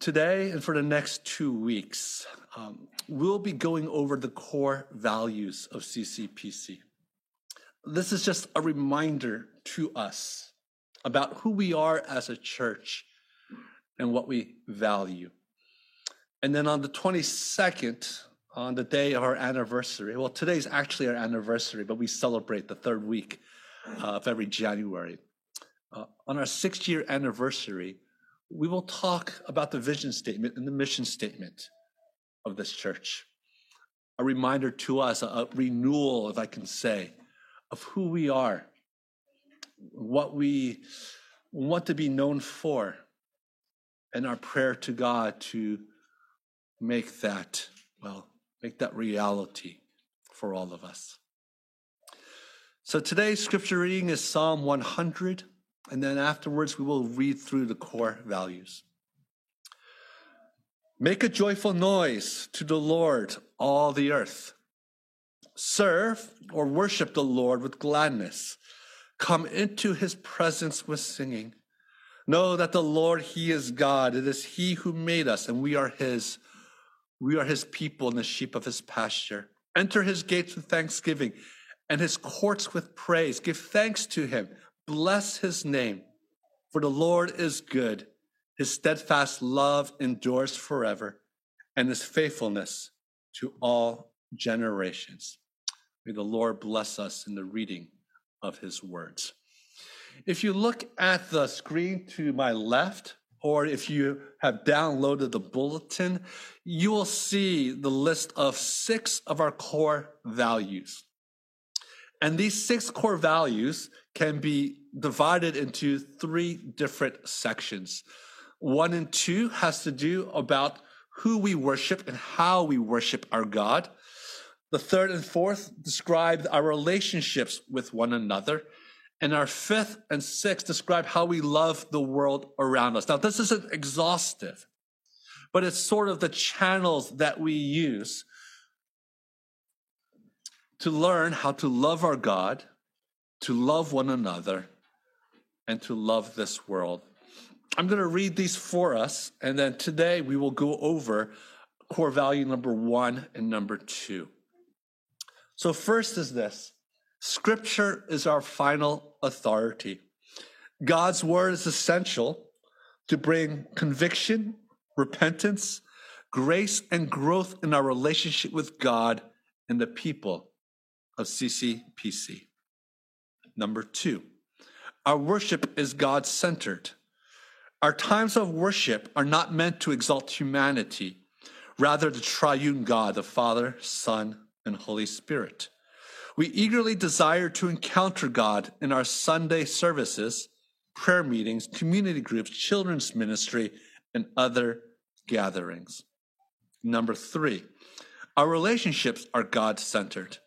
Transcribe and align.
Today 0.00 0.50
and 0.50 0.62
for 0.62 0.74
the 0.74 0.82
next 0.82 1.24
two 1.24 1.52
weeks, 1.52 2.26
um, 2.56 2.88
we'll 3.08 3.38
be 3.38 3.52
going 3.52 3.86
over 3.88 4.16
the 4.16 4.28
core 4.28 4.88
values 4.90 5.68
of 5.70 5.82
CCPC. 5.82 6.78
This 7.84 8.10
is 8.10 8.24
just 8.24 8.48
a 8.56 8.60
reminder 8.60 9.46
to 9.76 9.92
us 9.94 10.50
about 11.04 11.34
who 11.34 11.50
we 11.50 11.72
are 11.72 12.02
as 12.08 12.28
a 12.28 12.36
church 12.36 13.04
and 13.96 14.12
what 14.12 14.26
we 14.26 14.56
value. 14.66 15.30
And 16.42 16.52
then 16.52 16.66
on 16.66 16.82
the 16.82 16.88
22nd, 16.88 18.22
on 18.56 18.74
the 18.74 18.82
day 18.82 19.12
of 19.12 19.22
our 19.22 19.36
anniversary, 19.36 20.16
well, 20.16 20.28
today's 20.28 20.66
actually 20.66 21.08
our 21.08 21.14
anniversary, 21.14 21.84
but 21.84 21.96
we 21.96 22.08
celebrate 22.08 22.66
the 22.66 22.74
third 22.74 23.06
week 23.06 23.40
uh, 24.02 24.16
of 24.16 24.26
every 24.26 24.46
January. 24.46 25.18
Uh, 25.92 26.06
on 26.26 26.38
our 26.38 26.46
six 26.46 26.88
year 26.88 27.04
anniversary, 27.08 27.98
we 28.50 28.68
will 28.68 28.82
talk 28.82 29.40
about 29.46 29.70
the 29.70 29.80
vision 29.80 30.12
statement 30.12 30.54
and 30.56 30.66
the 30.66 30.72
mission 30.72 31.04
statement 31.04 31.68
of 32.44 32.56
this 32.56 32.72
church. 32.72 33.26
A 34.18 34.24
reminder 34.24 34.70
to 34.70 35.00
us, 35.00 35.22
a 35.22 35.48
renewal, 35.54 36.30
if 36.30 36.38
I 36.38 36.46
can 36.46 36.64
say, 36.64 37.12
of 37.70 37.82
who 37.82 38.08
we 38.08 38.30
are, 38.30 38.66
what 39.92 40.34
we 40.34 40.80
want 41.52 41.86
to 41.86 41.94
be 41.94 42.08
known 42.08 42.40
for, 42.40 42.96
and 44.14 44.26
our 44.26 44.36
prayer 44.36 44.74
to 44.74 44.92
God 44.92 45.40
to 45.40 45.78
make 46.80 47.20
that, 47.20 47.68
well, 48.02 48.28
make 48.62 48.78
that 48.78 48.94
reality 48.94 49.80
for 50.32 50.54
all 50.54 50.72
of 50.72 50.84
us. 50.84 51.18
So 52.82 53.00
today's 53.00 53.42
scripture 53.42 53.80
reading 53.80 54.08
is 54.08 54.22
Psalm 54.22 54.62
100, 54.62 55.44
and 55.90 56.02
then 56.02 56.18
afterwards 56.18 56.78
we 56.78 56.84
will 56.84 57.04
read 57.04 57.38
through 57.38 57.66
the 57.66 57.74
core 57.74 58.18
values. 58.24 58.82
Make 60.98 61.22
a 61.22 61.28
joyful 61.28 61.74
noise 61.74 62.48
to 62.52 62.64
the 62.64 62.78
Lord, 62.78 63.36
all 63.58 63.92
the 63.92 64.12
earth. 64.12 64.54
Serve 65.54 66.30
or 66.52 66.66
worship 66.66 67.14
the 67.14 67.22
Lord 67.22 67.62
with 67.62 67.78
gladness. 67.78 68.56
Come 69.18 69.46
into 69.46 69.94
his 69.94 70.14
presence 70.14 70.86
with 70.86 71.00
singing. 71.00 71.54
Know 72.26 72.56
that 72.56 72.72
the 72.72 72.82
Lord, 72.82 73.22
he 73.22 73.52
is 73.52 73.70
God. 73.70 74.14
It 74.14 74.26
is 74.26 74.44
he 74.44 74.74
who 74.74 74.92
made 74.92 75.28
us, 75.28 75.48
and 75.48 75.62
we 75.62 75.76
are 75.76 75.88
his. 75.88 76.38
We 77.20 77.38
are 77.38 77.44
his 77.44 77.64
people 77.64 78.08
and 78.08 78.18
the 78.18 78.24
sheep 78.24 78.54
of 78.54 78.64
his 78.64 78.80
pasture. 78.80 79.48
Enter 79.76 80.02
his 80.02 80.22
gates 80.22 80.54
with 80.56 80.66
thanksgiving 80.66 81.32
and 81.88 82.00
his 82.00 82.16
courts 82.16 82.74
with 82.74 82.94
praise. 82.94 83.40
Give 83.40 83.56
thanks 83.56 84.06
to 84.06 84.26
him. 84.26 84.48
Bless 84.86 85.38
his 85.38 85.64
name. 85.64 86.02
For 86.70 86.80
the 86.80 86.90
Lord 86.90 87.32
is 87.38 87.60
good. 87.60 88.06
His 88.56 88.72
steadfast 88.72 89.42
love 89.42 89.92
endures 90.00 90.56
forever, 90.56 91.20
and 91.76 91.88
his 91.88 92.02
faithfulness 92.02 92.90
to 93.40 93.52
all 93.60 94.12
generations. 94.34 95.38
May 96.04 96.12
the 96.12 96.22
Lord 96.22 96.60
bless 96.60 96.98
us 96.98 97.26
in 97.26 97.34
the 97.34 97.44
reading 97.44 97.88
of 98.42 98.58
his 98.58 98.82
words. 98.82 99.34
If 100.24 100.44
you 100.44 100.52
look 100.52 100.84
at 100.98 101.30
the 101.30 101.46
screen 101.46 102.06
to 102.16 102.32
my 102.32 102.52
left, 102.52 103.16
or 103.42 103.66
if 103.66 103.90
you 103.90 104.20
have 104.40 104.64
downloaded 104.64 105.32
the 105.32 105.40
bulletin, 105.40 106.20
you 106.64 106.90
will 106.90 107.04
see 107.04 107.72
the 107.72 107.90
list 107.90 108.32
of 108.36 108.56
six 108.56 109.20
of 109.26 109.40
our 109.40 109.52
core 109.52 110.14
values. 110.24 111.04
And 112.22 112.38
these 112.38 112.66
six 112.66 112.90
core 112.90 113.16
values 113.16 113.90
can 114.14 114.40
be 114.40 114.78
divided 114.98 115.56
into 115.56 115.98
three 115.98 116.56
different 116.56 117.28
sections. 117.28 118.02
One 118.58 118.94
and 118.94 119.12
two 119.12 119.50
has 119.50 119.82
to 119.82 119.92
do 119.92 120.30
about 120.30 120.78
who 121.18 121.38
we 121.38 121.54
worship 121.54 122.08
and 122.08 122.16
how 122.16 122.64
we 122.64 122.78
worship 122.78 123.26
our 123.32 123.44
God. 123.44 123.88
The 124.72 124.78
third 124.78 125.10
and 125.10 125.24
fourth 125.24 125.70
describe 125.82 126.46
our 126.50 126.62
relationships 126.62 127.60
with 127.70 127.94
one 127.94 128.12
another. 128.12 128.62
And 129.20 129.34
our 129.34 129.46
fifth 129.46 129.98
and 130.10 130.22
sixth 130.22 130.66
describe 130.66 131.06
how 131.06 131.24
we 131.24 131.40
love 131.40 131.86
the 131.90 132.00
world 132.00 132.50
around 132.58 132.96
us. 132.96 133.08
Now, 133.08 133.16
this 133.16 133.40
isn't 133.40 133.72
exhaustive, 133.72 134.66
but 135.52 135.64
it's 135.64 135.78
sort 135.78 136.08
of 136.08 136.20
the 136.20 136.28
channels 136.28 137.16
that 137.16 137.40
we 137.40 137.54
use 137.54 138.24
to 140.80 140.90
learn 140.90 141.32
how 141.32 141.52
to 141.52 141.68
love 141.68 142.04
our 142.04 142.16
God, 142.16 142.64
to 143.42 143.54
love 143.54 143.92
one 143.92 144.10
another, 144.10 144.68
and 145.66 145.80
to 145.82 145.94
love 145.94 146.34
this 146.34 146.68
world. 146.68 147.02
I'm 147.76 147.86
going 147.86 148.00
to 148.00 148.06
read 148.06 148.36
these 148.36 148.56
for 148.56 148.96
us, 148.96 149.32
and 149.42 149.58
then 149.58 149.76
today 149.76 150.20
we 150.20 150.36
will 150.36 150.50
go 150.50 150.76
over 150.78 151.32
core 151.90 152.10
value 152.10 152.44
number 152.44 152.72
one 152.72 153.26
and 153.34 153.50
number 153.50 153.76
two. 153.76 154.28
So, 155.56 155.72
first 155.72 156.18
is 156.18 156.32
this 156.32 156.72
Scripture 157.20 158.04
is 158.08 158.26
our 158.26 158.40
final 158.40 159.14
authority. 159.22 160.00
God's 160.84 161.24
word 161.24 161.54
is 161.54 161.66
essential 161.66 162.44
to 163.08 163.16
bring 163.16 163.66
conviction, 163.74 164.56
repentance, 164.96 165.80
grace, 166.30 166.82
and 166.90 167.08
growth 167.08 167.56
in 167.62 167.72
our 167.72 167.82
relationship 167.82 168.52
with 168.52 168.78
God 168.78 169.22
and 169.68 169.80
the 169.80 169.86
people 169.86 170.50
of 171.18 171.26
CCPC. 171.26 172.46
Number 173.56 173.82
two, 173.82 174.22
our 175.04 175.16
worship 175.16 175.78
is 175.78 175.94
God 175.94 176.26
centered. 176.26 176.90
Our 177.82 177.92
times 177.92 178.36
of 178.36 178.50
worship 178.50 179.10
are 179.14 179.24
not 179.24 179.54
meant 179.54 179.80
to 179.80 179.92
exalt 179.92 180.30
humanity, 180.30 181.18
rather, 181.78 182.10
the 182.10 182.20
triune 182.20 182.84
God, 182.84 183.14
the 183.14 183.22
Father, 183.22 183.76
Son, 183.80 184.38
and 184.64 184.76
Holy 184.76 185.06
Spirit. 185.06 185.68
We 186.36 186.48
eagerly 186.48 186.94
desire 186.94 187.48
to 187.50 187.68
encounter 187.68 188.28
God 188.28 188.72
in 188.82 188.92
our 188.92 189.04
Sunday 189.04 189.64
services, 189.64 190.48
prayer 190.94 191.22
meetings, 191.22 191.66
community 191.66 192.20
groups, 192.20 192.50
children's 192.50 193.14
ministry, 193.14 193.70
and 194.14 194.26
other 194.36 194.80
gatherings. 195.26 196.02
Number 196.82 197.14
three, 197.14 197.64
our 198.36 198.48
relationships 198.48 199.26
are 199.32 199.42
God 199.42 199.78
centered. 199.78 200.38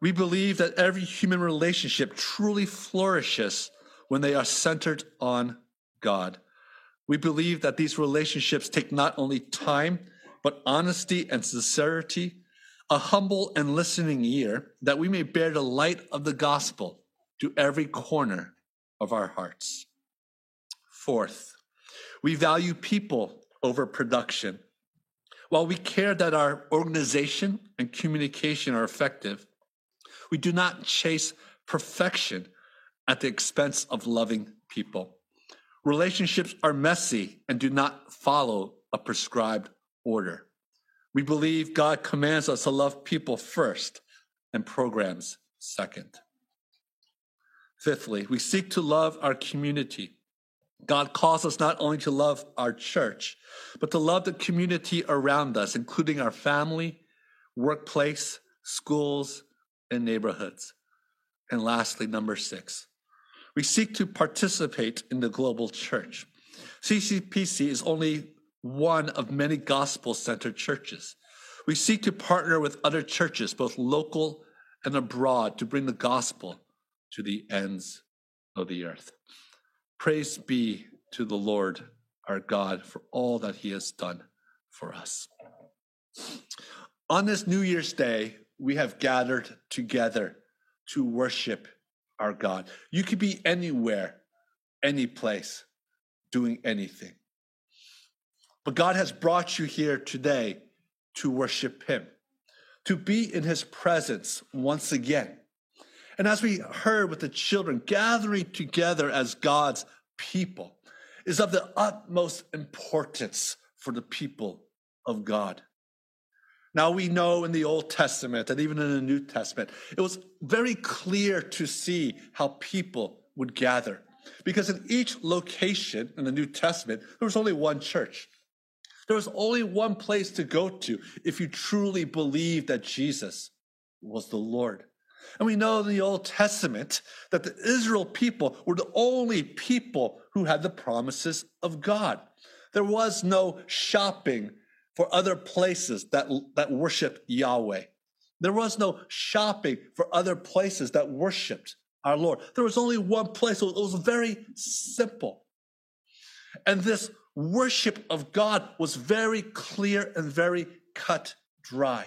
We 0.00 0.12
believe 0.12 0.58
that 0.58 0.74
every 0.74 1.02
human 1.02 1.40
relationship 1.40 2.16
truly 2.16 2.66
flourishes 2.66 3.70
when 4.08 4.20
they 4.20 4.34
are 4.34 4.44
centered 4.44 5.04
on 5.20 5.58
God. 6.00 6.38
We 7.08 7.16
believe 7.16 7.62
that 7.62 7.76
these 7.76 7.98
relationships 7.98 8.68
take 8.68 8.92
not 8.92 9.14
only 9.16 9.40
time, 9.40 10.00
but 10.42 10.62
honesty 10.66 11.28
and 11.30 11.44
sincerity, 11.44 12.36
a 12.90 12.98
humble 12.98 13.52
and 13.56 13.74
listening 13.74 14.24
ear, 14.24 14.72
that 14.82 14.98
we 14.98 15.08
may 15.08 15.22
bear 15.22 15.50
the 15.50 15.62
light 15.62 16.00
of 16.12 16.24
the 16.24 16.32
gospel 16.32 17.00
to 17.40 17.52
every 17.56 17.86
corner 17.86 18.54
of 19.00 19.12
our 19.12 19.28
hearts. 19.28 19.86
Fourth, 20.90 21.54
we 22.22 22.34
value 22.34 22.74
people 22.74 23.40
over 23.62 23.86
production. 23.86 24.58
While 25.48 25.66
we 25.66 25.76
care 25.76 26.14
that 26.14 26.34
our 26.34 26.66
organization 26.72 27.60
and 27.78 27.92
communication 27.92 28.74
are 28.74 28.84
effective, 28.84 29.46
we 30.30 30.38
do 30.38 30.52
not 30.52 30.84
chase 30.84 31.32
perfection 31.66 32.48
at 33.08 33.20
the 33.20 33.28
expense 33.28 33.84
of 33.84 34.06
loving 34.06 34.52
people. 34.68 35.16
Relationships 35.84 36.54
are 36.62 36.72
messy 36.72 37.40
and 37.48 37.60
do 37.60 37.70
not 37.70 38.12
follow 38.12 38.74
a 38.92 38.98
prescribed 38.98 39.70
order. 40.04 40.46
We 41.14 41.22
believe 41.22 41.74
God 41.74 42.02
commands 42.02 42.48
us 42.48 42.64
to 42.64 42.70
love 42.70 43.04
people 43.04 43.36
first 43.36 44.00
and 44.52 44.66
programs 44.66 45.38
second. 45.58 46.18
Fifthly, 47.78 48.26
we 48.28 48.38
seek 48.38 48.70
to 48.70 48.80
love 48.80 49.18
our 49.22 49.34
community. 49.34 50.16
God 50.84 51.12
calls 51.12 51.44
us 51.44 51.58
not 51.58 51.76
only 51.78 51.98
to 51.98 52.10
love 52.10 52.44
our 52.56 52.72
church, 52.72 53.36
but 53.80 53.90
to 53.92 53.98
love 53.98 54.24
the 54.24 54.32
community 54.32 55.04
around 55.08 55.56
us, 55.56 55.76
including 55.76 56.20
our 56.20 56.30
family, 56.30 57.00
workplace, 57.54 58.40
schools, 58.62 59.42
and 59.90 60.04
neighborhoods. 60.04 60.74
And 61.50 61.62
lastly, 61.62 62.06
number 62.06 62.36
six, 62.36 62.86
we 63.54 63.62
seek 63.62 63.94
to 63.94 64.06
participate 64.06 65.02
in 65.10 65.20
the 65.20 65.28
global 65.28 65.68
church. 65.68 66.26
CCPC 66.82 67.68
is 67.68 67.82
only 67.82 68.28
one 68.62 69.08
of 69.10 69.30
many 69.30 69.56
gospel 69.56 70.14
centered 70.14 70.56
churches. 70.56 71.16
We 71.66 71.74
seek 71.74 72.02
to 72.02 72.12
partner 72.12 72.60
with 72.60 72.78
other 72.84 73.02
churches, 73.02 73.54
both 73.54 73.78
local 73.78 74.42
and 74.84 74.94
abroad, 74.94 75.58
to 75.58 75.66
bring 75.66 75.86
the 75.86 75.92
gospel 75.92 76.60
to 77.12 77.22
the 77.22 77.44
ends 77.50 78.02
of 78.54 78.68
the 78.68 78.84
earth. 78.84 79.10
Praise 79.98 80.38
be 80.38 80.86
to 81.12 81.24
the 81.24 81.36
Lord 81.36 81.80
our 82.28 82.40
God 82.40 82.84
for 82.84 83.02
all 83.12 83.38
that 83.38 83.56
he 83.56 83.70
has 83.70 83.92
done 83.92 84.22
for 84.70 84.94
us. 84.94 85.28
On 87.08 87.24
this 87.24 87.46
New 87.46 87.60
Year's 87.60 87.92
Day, 87.92 88.36
we 88.58 88.76
have 88.76 88.98
gathered 88.98 89.48
together 89.70 90.36
to 90.86 91.04
worship 91.04 91.68
our 92.18 92.32
God. 92.32 92.68
You 92.90 93.02
could 93.02 93.18
be 93.18 93.40
anywhere, 93.44 94.16
any 94.82 95.06
place, 95.06 95.64
doing 96.30 96.58
anything. 96.64 97.12
But 98.64 98.74
God 98.74 98.96
has 98.96 99.12
brought 99.12 99.58
you 99.58 99.64
here 99.64 99.98
today 99.98 100.58
to 101.14 101.30
worship 101.30 101.84
Him, 101.86 102.06
to 102.84 102.96
be 102.96 103.32
in 103.32 103.42
His 103.42 103.64
presence 103.64 104.42
once 104.52 104.92
again. 104.92 105.38
And 106.18 106.26
as 106.26 106.42
we 106.42 106.58
heard 106.58 107.10
with 107.10 107.20
the 107.20 107.28
children, 107.28 107.82
gathering 107.84 108.50
together 108.50 109.10
as 109.10 109.34
God's 109.34 109.84
people 110.16 110.76
is 111.26 111.40
of 111.40 111.52
the 111.52 111.70
utmost 111.76 112.44
importance 112.54 113.56
for 113.76 113.92
the 113.92 114.02
people 114.02 114.62
of 115.04 115.24
God. 115.24 115.62
Now 116.76 116.90
we 116.90 117.08
know 117.08 117.44
in 117.44 117.52
the 117.52 117.64
Old 117.64 117.88
Testament 117.88 118.50
and 118.50 118.60
even 118.60 118.78
in 118.78 118.94
the 118.94 119.00
New 119.00 119.20
Testament, 119.20 119.70
it 119.96 120.00
was 120.02 120.18
very 120.42 120.74
clear 120.74 121.40
to 121.40 121.64
see 121.64 122.18
how 122.32 122.48
people 122.60 123.22
would 123.34 123.54
gather. 123.54 124.02
Because 124.44 124.68
in 124.68 124.84
each 124.86 125.16
location 125.22 126.12
in 126.18 126.24
the 126.24 126.32
New 126.32 126.44
Testament, 126.44 127.00
there 127.00 127.24
was 127.24 127.34
only 127.34 127.54
one 127.54 127.80
church. 127.80 128.28
There 129.08 129.16
was 129.16 129.28
only 129.34 129.62
one 129.62 129.94
place 129.94 130.30
to 130.32 130.44
go 130.44 130.68
to 130.68 130.98
if 131.24 131.40
you 131.40 131.48
truly 131.48 132.04
believed 132.04 132.66
that 132.68 132.82
Jesus 132.82 133.52
was 134.02 134.28
the 134.28 134.36
Lord. 134.36 134.84
And 135.38 135.46
we 135.46 135.56
know 135.56 135.80
in 135.80 135.88
the 135.88 136.02
Old 136.02 136.26
Testament 136.26 137.00
that 137.30 137.42
the 137.42 137.54
Israel 137.64 138.04
people 138.04 138.58
were 138.66 138.74
the 138.74 138.90
only 138.94 139.42
people 139.42 140.20
who 140.34 140.44
had 140.44 140.62
the 140.62 140.68
promises 140.68 141.46
of 141.62 141.80
God. 141.80 142.20
There 142.74 142.84
was 142.84 143.24
no 143.24 143.60
shopping 143.66 144.50
for 144.96 145.14
other 145.14 145.36
places 145.36 146.08
that, 146.10 146.28
that 146.56 146.72
worshiped 146.72 147.20
Yahweh. 147.28 147.82
There 148.40 148.52
was 148.52 148.78
no 148.78 149.00
shopping 149.08 149.78
for 149.94 150.08
other 150.12 150.34
places 150.34 150.92
that 150.92 151.10
worshiped 151.10 151.76
our 152.04 152.16
Lord. 152.16 152.40
There 152.54 152.64
was 152.64 152.78
only 152.78 152.98
one 152.98 153.28
place. 153.28 153.62
It 153.62 153.74
was 153.74 153.94
very 153.94 154.36
simple. 154.54 155.42
And 156.66 156.80
this 156.80 157.10
worship 157.34 158.04
of 158.10 158.32
God 158.32 158.68
was 158.78 158.96
very 158.96 159.42
clear 159.42 160.12
and 160.16 160.30
very 160.30 160.66
cut 160.94 161.34
dry. 161.62 162.06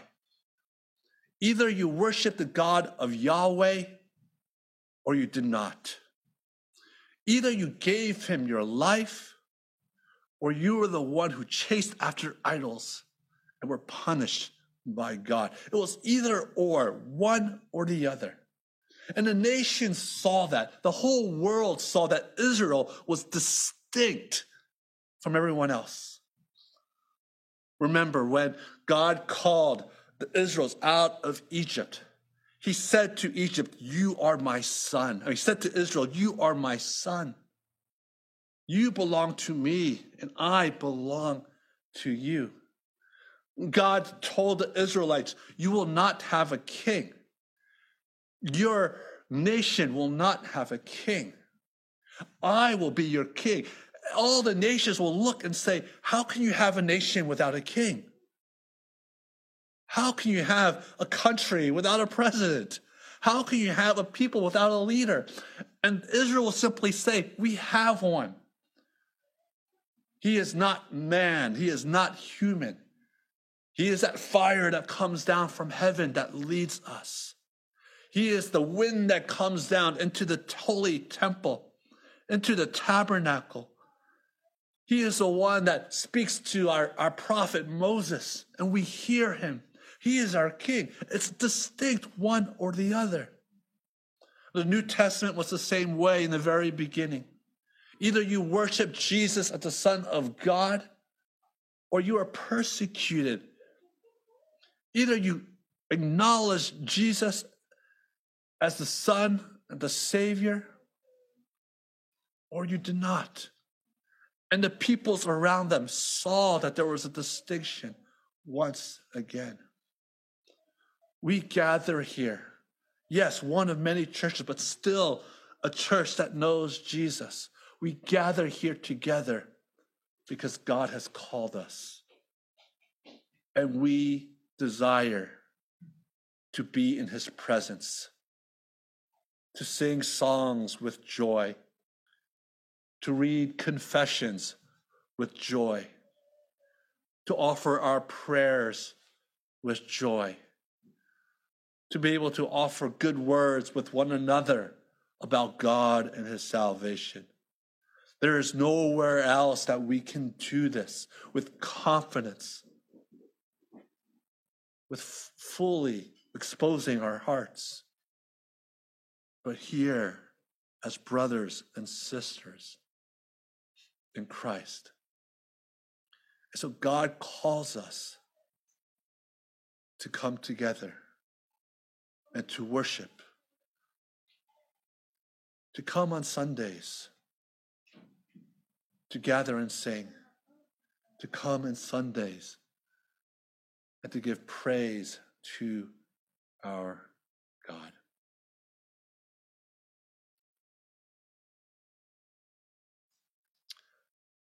Either 1.42 1.70
you 1.70 1.88
worship 1.88 2.38
the 2.38 2.46
God 2.46 2.94
of 2.98 3.14
Yahweh 3.14 3.84
or 5.06 5.16
you 5.16 5.26
did 5.26 5.46
not. 5.46 5.98
Either 7.26 7.52
you 7.52 7.70
gave 7.70 8.28
him 8.28 8.48
your 8.48 8.64
life 8.64 9.36
or 10.40 10.52
you 10.52 10.78
were 10.78 10.88
the 10.88 11.02
one 11.02 11.32
who 11.32 11.44
chased 11.46 11.96
after 12.00 12.38
idols 12.44 13.04
and 13.62 13.70
were 13.70 13.78
punished 13.78 14.52
by 14.86 15.16
God. 15.16 15.52
It 15.72 15.76
was 15.76 15.98
either 16.04 16.52
or, 16.56 17.02
one 17.06 17.62
or 17.72 17.86
the 17.86 18.08
other. 18.08 18.38
And 19.16 19.26
the 19.26 19.34
nations 19.34 19.98
saw 19.98 20.48
that. 20.48 20.84
The 20.84 20.92
whole 20.92 21.32
world 21.32 21.82
saw 21.82 22.08
that 22.08 22.34
Israel 22.38 22.94
was 23.08 23.24
distinct 23.24 24.46
from 25.20 25.36
everyone 25.36 25.72
else. 25.72 26.22
Remember 27.80 28.26
when 28.26 28.56
God 28.86 29.28
called 29.28 29.84
the 30.20 30.30
Israels 30.40 30.76
out 30.82 31.24
of 31.24 31.42
Egypt, 31.50 32.02
he 32.60 32.74
said 32.74 33.18
to 33.18 33.34
Egypt, 33.36 33.76
You 33.80 34.18
are 34.20 34.38
my 34.38 34.62
son. 34.62 35.24
He 35.26 35.36
said 35.36 35.62
to 35.62 35.74
Israel, 35.74 36.08
You 36.10 36.40
are 36.42 36.54
my 36.54 36.78
son. 36.78 37.36
You 38.70 38.92
belong 38.92 39.34
to 39.38 39.56
me, 39.56 40.06
and 40.20 40.30
I 40.38 40.70
belong 40.70 41.44
to 41.96 42.12
you. 42.12 42.52
God 43.72 44.22
told 44.22 44.60
the 44.60 44.80
Israelites, 44.80 45.34
You 45.58 45.72
will 45.72 45.88
not 45.88 46.22
have 46.22 46.52
a 46.52 46.60
king. 46.60 47.12
Your 48.44 48.98
nation 49.28 49.96
will 49.96 50.12
not 50.12 50.46
have 50.46 50.72
a 50.72 50.78
king. 50.78 51.34
I 52.44 52.76
will 52.76 52.92
be 52.92 53.06
your 53.06 53.26
king. 53.26 53.66
All 54.16 54.44
the 54.44 54.54
nations 54.54 55.00
will 55.00 55.18
look 55.18 55.44
and 55.44 55.56
say, 55.56 55.84
How 56.04 56.24
can 56.24 56.44
you 56.44 56.52
have 56.54 56.78
a 56.78 56.84
nation 56.84 57.26
without 57.26 57.56
a 57.56 57.62
king? 57.62 58.04
How 59.88 60.12
can 60.12 60.30
you 60.30 60.44
have 60.44 60.86
a 61.00 61.08
country 61.08 61.72
without 61.72 62.02
a 62.02 62.06
president? 62.06 62.82
How 63.22 63.42
can 63.42 63.58
you 63.58 63.72
have 63.72 63.98
a 63.98 64.04
people 64.04 64.44
without 64.44 64.70
a 64.70 64.78
leader? 64.78 65.26
And 65.84 66.04
Israel 66.14 66.44
will 66.44 66.52
simply 66.52 66.92
say, 66.92 67.32
We 67.40 67.56
have 67.56 68.04
one. 68.04 68.36
He 70.20 70.38
is 70.38 70.54
not 70.54 70.94
man, 70.94 71.56
he 71.56 71.70
is 71.70 71.86
not 71.86 72.18
human. 72.18 72.78
He 73.74 73.88
is 73.88 74.02
that 74.02 74.20
fire 74.20 74.70
that 74.72 74.88
comes 74.88 75.24
down 75.24 75.48
from 75.48 75.70
heaven 75.70 76.14
that 76.14 76.36
leads 76.36 76.82
us. 76.86 77.36
He 78.12 78.30
is 78.30 78.52
the 78.52 78.62
wind 78.62 79.10
that 79.10 79.28
comes 79.28 79.70
down 79.70 80.00
into 80.00 80.26
the 80.26 80.44
holy 80.58 81.00
temple, 81.00 81.72
into 82.28 82.56
the 82.56 82.66
tabernacle. 82.66 83.70
He 84.84 85.02
is 85.02 85.20
the 85.20 85.28
one 85.28 85.66
that 85.66 85.94
speaks 85.94 86.40
to 86.40 86.70
our, 86.70 86.92
our 86.98 87.12
prophet 87.12 87.70
Moses, 87.70 88.46
and 88.58 88.72
we 88.72 88.82
hear 88.82 89.36
him. 89.36 89.64
He 90.02 90.18
is 90.18 90.36
our 90.36 90.50
king. 90.50 90.90
It's 91.12 91.30
distinct 91.30 92.08
one 92.18 92.56
or 92.58 92.72
the 92.72 92.94
other. 92.94 93.30
The 94.54 94.66
New 94.66 94.82
Testament 94.82 95.36
was 95.36 95.52
the 95.52 95.60
same 95.60 95.96
way 95.96 96.24
in 96.24 96.32
the 96.32 96.40
very 96.40 96.72
beginning. 96.72 97.26
Either 98.00 98.22
you 98.22 98.42
worship 98.42 98.94
Jesus 98.94 99.52
as 99.52 99.60
the 99.60 99.72
Son 99.72 100.06
of 100.06 100.38
God 100.40 100.88
or 101.92 102.00
you 102.00 102.18
are 102.18 102.26
persecuted. 102.26 103.42
Either 104.94 105.16
you 105.16 105.46
acknowledge 105.92 106.74
Jesus 106.84 107.44
as 108.62 108.78
the 108.78 108.86
Son 108.86 109.44
and 109.70 109.80
the 109.80 109.90
Savior 109.90 110.66
or 112.52 112.66
you 112.66 112.78
did 112.78 113.00
not. 113.00 113.50
And 114.52 114.64
the 114.64 114.70
peoples 114.70 115.28
around 115.28 115.70
them 115.70 115.88
saw 115.88 116.58
that 116.60 116.76
there 116.76 116.86
was 116.86 117.06
a 117.06 117.10
distinction 117.10 117.96
once 118.46 119.00
again. 119.14 119.60
We 121.22 121.40
gather 121.40 122.02
here. 122.02 122.46
Yes, 123.10 123.44
one 123.44 123.70
of 123.70 123.80
many 123.80 124.06
churches, 124.06 124.44
but 124.46 124.60
still 124.60 125.22
a 125.64 125.70
church 125.70 126.16
that 126.16 126.36
knows 126.36 126.80
Jesus. 126.80 127.50
We 127.82 127.94
gather 127.94 128.48
here 128.48 128.76
together 128.76 129.48
because 130.28 130.58
God 130.58 130.90
has 130.90 131.08
called 131.08 131.56
us. 131.56 132.02
And 133.56 133.76
we 133.76 134.32
desire 134.58 135.30
to 136.54 136.64
be 136.64 136.98
in 136.98 137.08
his 137.08 137.30
presence, 137.30 138.10
to 139.56 139.64
sing 139.64 140.02
songs 140.02 140.82
with 140.82 141.06
joy, 141.06 141.56
to 143.02 143.14
read 143.14 143.58
confessions 143.58 144.56
with 145.18 145.34
joy, 145.34 145.88
to 147.28 147.36
offer 147.36 147.80
our 147.80 148.02
prayers 148.02 148.96
with 149.64 149.88
joy 149.88 150.36
to 151.90 152.00
be 152.00 152.14
able 152.14 152.32
to 152.32 152.48
offer 152.48 152.90
good 152.90 153.18
words 153.18 153.74
with 153.74 153.94
one 153.94 154.12
another 154.12 154.74
about 155.22 155.58
God 155.58 156.14
and 156.14 156.26
his 156.26 156.44
salvation. 156.44 157.26
There 158.22 158.38
is 158.38 158.54
nowhere 158.54 159.22
else 159.22 159.66
that 159.66 159.82
we 159.82 160.02
can 160.02 160.34
do 160.38 160.68
this 160.68 161.08
with 161.32 161.60
confidence, 161.60 162.64
with 164.90 165.02
fully 165.02 166.12
exposing 166.36 167.02
our 167.02 167.20
hearts. 167.20 167.84
But 169.44 169.56
here, 169.56 170.20
as 170.84 170.98
brothers 170.98 171.64
and 171.76 171.88
sisters 171.88 172.78
in 174.16 174.26
Christ. 174.26 174.92
And 176.54 176.60
so 176.60 176.70
God 176.70 177.20
calls 177.20 177.78
us 177.78 178.18
to 180.00 180.10
come 180.10 180.38
together 180.38 180.94
and 182.34 182.48
to 182.50 182.64
worship, 182.64 183.22
to 185.74 185.82
come 185.82 186.14
on 186.14 186.24
Sundays, 186.24 187.10
to 189.10 189.20
gather 189.20 189.58
and 189.58 189.72
sing, 189.72 190.08
to 191.20 191.28
come 191.28 191.66
on 191.66 191.76
Sundays, 191.76 192.58
and 194.04 194.12
to 194.12 194.20
give 194.20 194.46
praise 194.48 195.20
to 195.58 195.88
our 196.64 197.02
God. 197.68 197.92